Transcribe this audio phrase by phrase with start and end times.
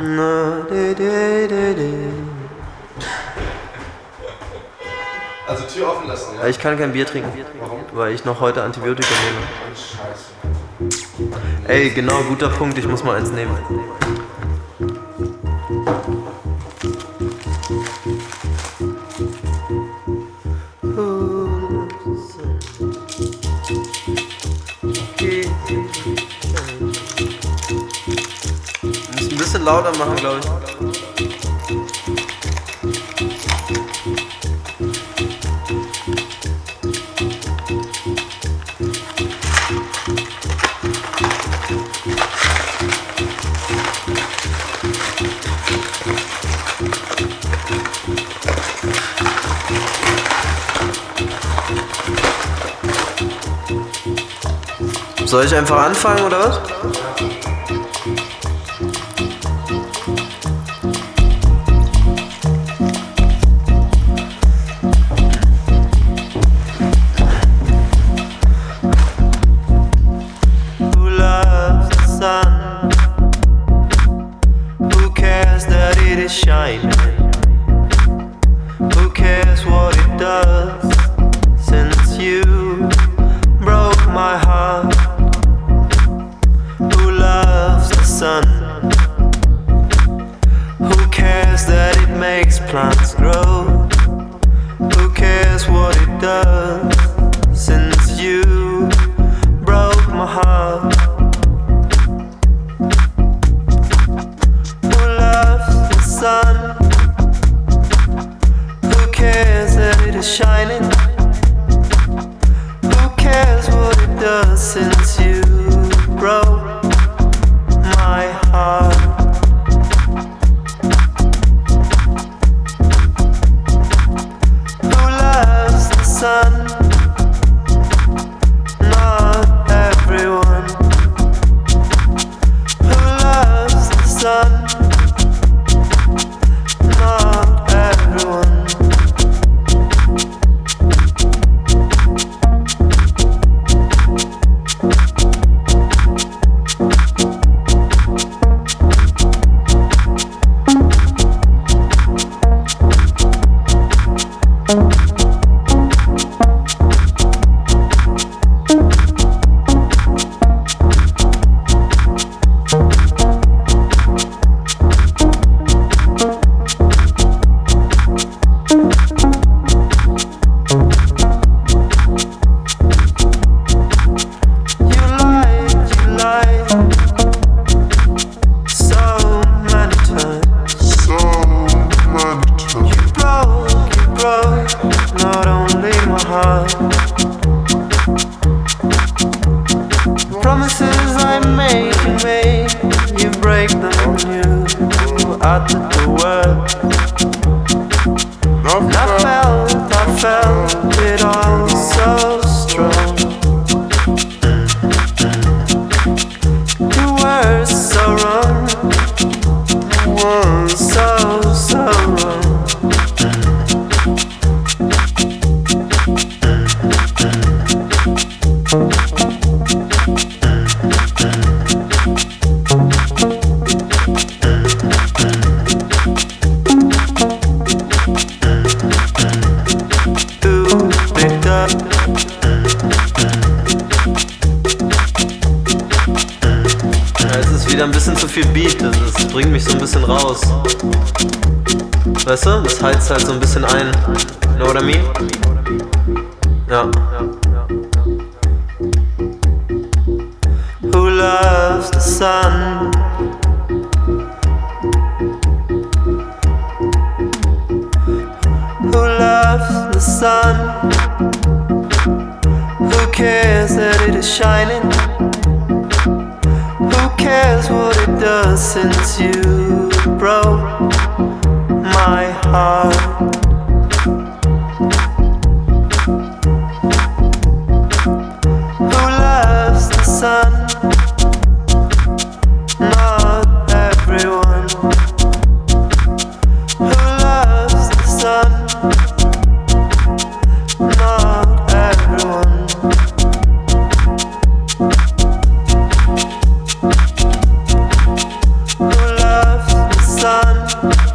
[0.00, 2.10] Na, de, de, de, de.
[5.48, 6.46] Also Tür offen lassen, ja?
[6.46, 7.32] Ich kann kein Bier trinken.
[7.58, 7.80] Warum?
[7.92, 10.88] Weil ich noch heute Antibiotika nehme.
[11.66, 13.58] Ey, genau, guter Punkt, ich muss mal eins nehmen.
[29.68, 30.48] lauter machen, glaube ich.
[55.26, 56.87] Soll ich einfach anfangen oder was?
[243.10, 243.47] halt so ein bisschen
[300.82, 301.07] Bye.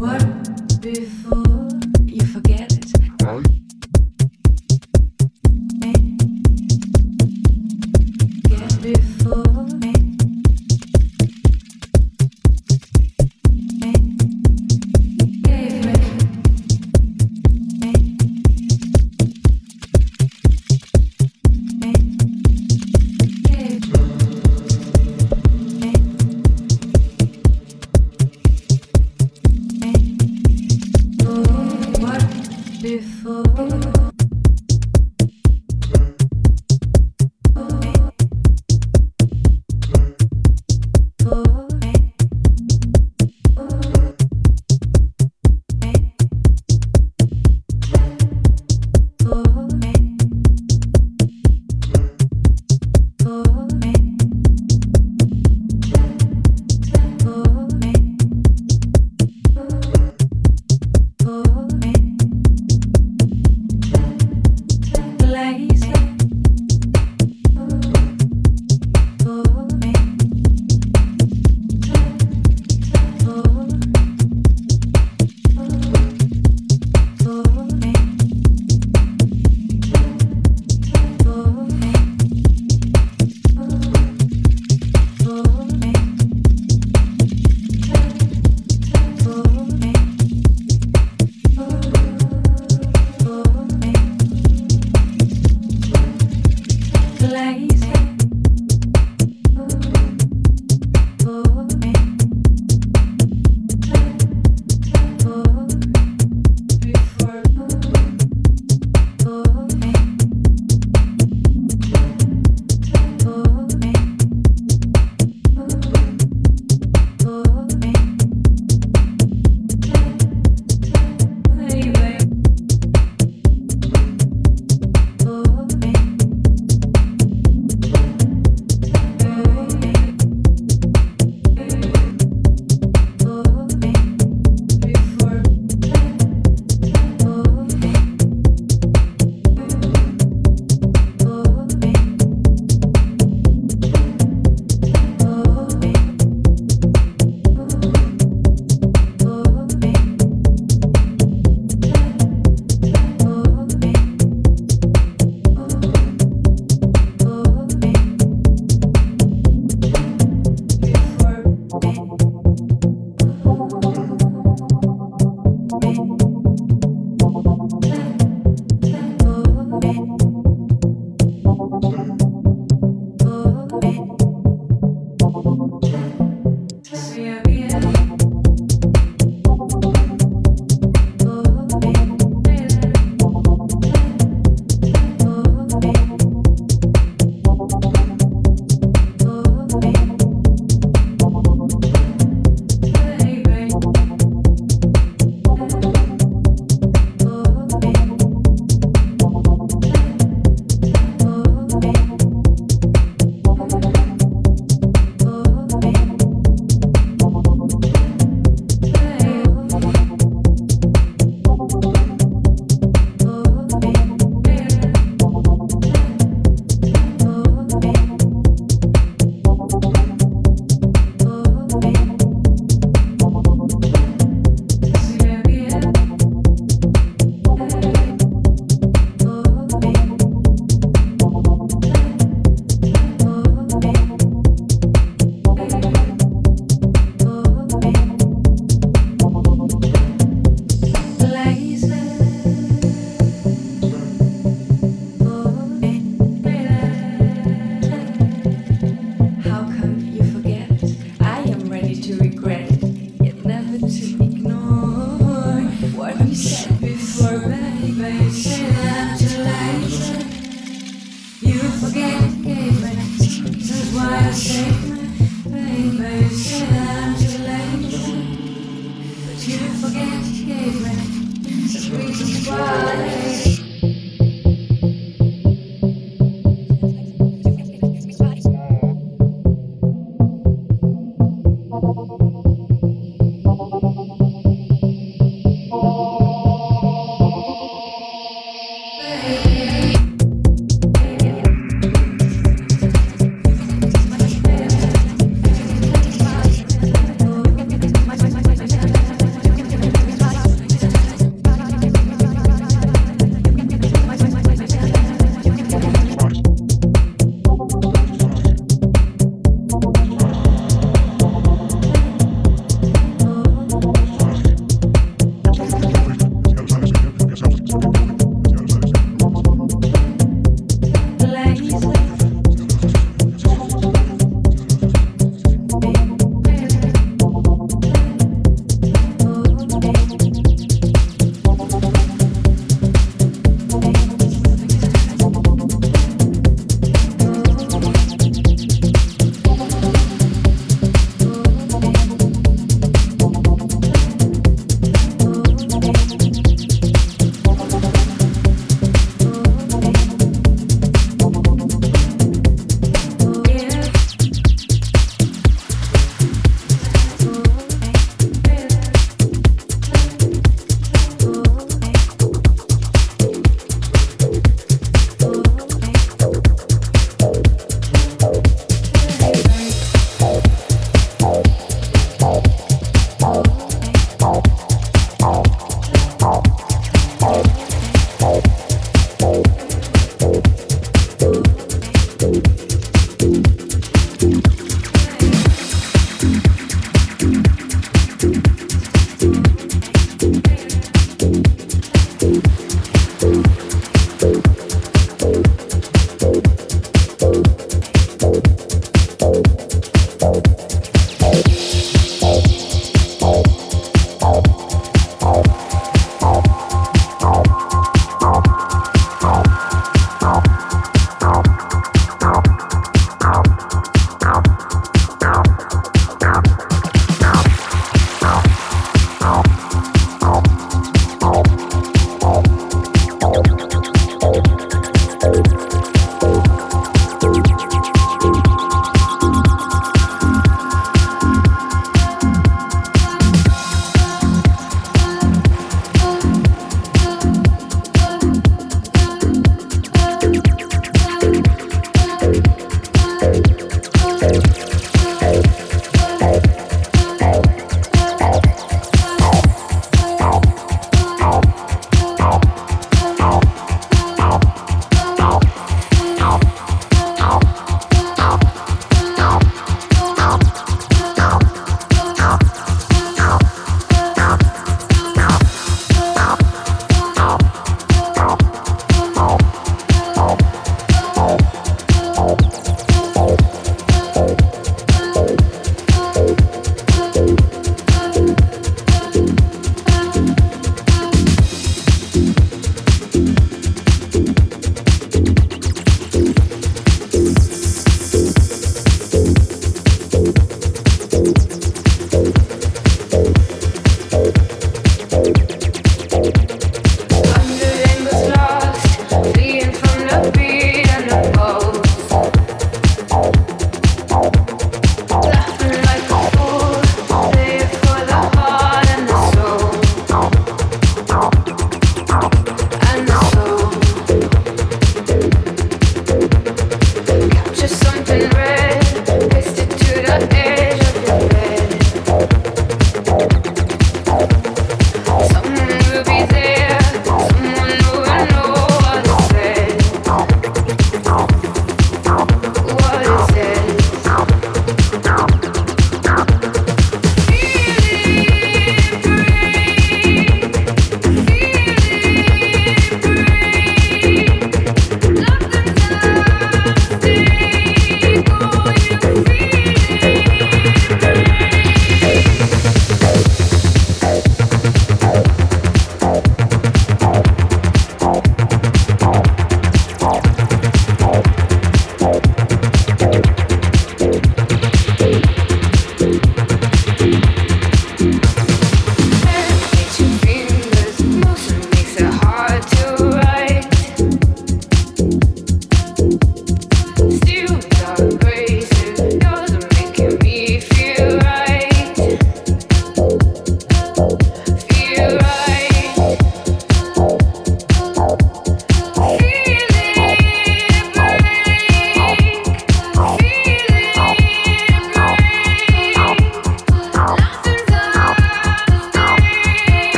[0.00, 1.39] What before?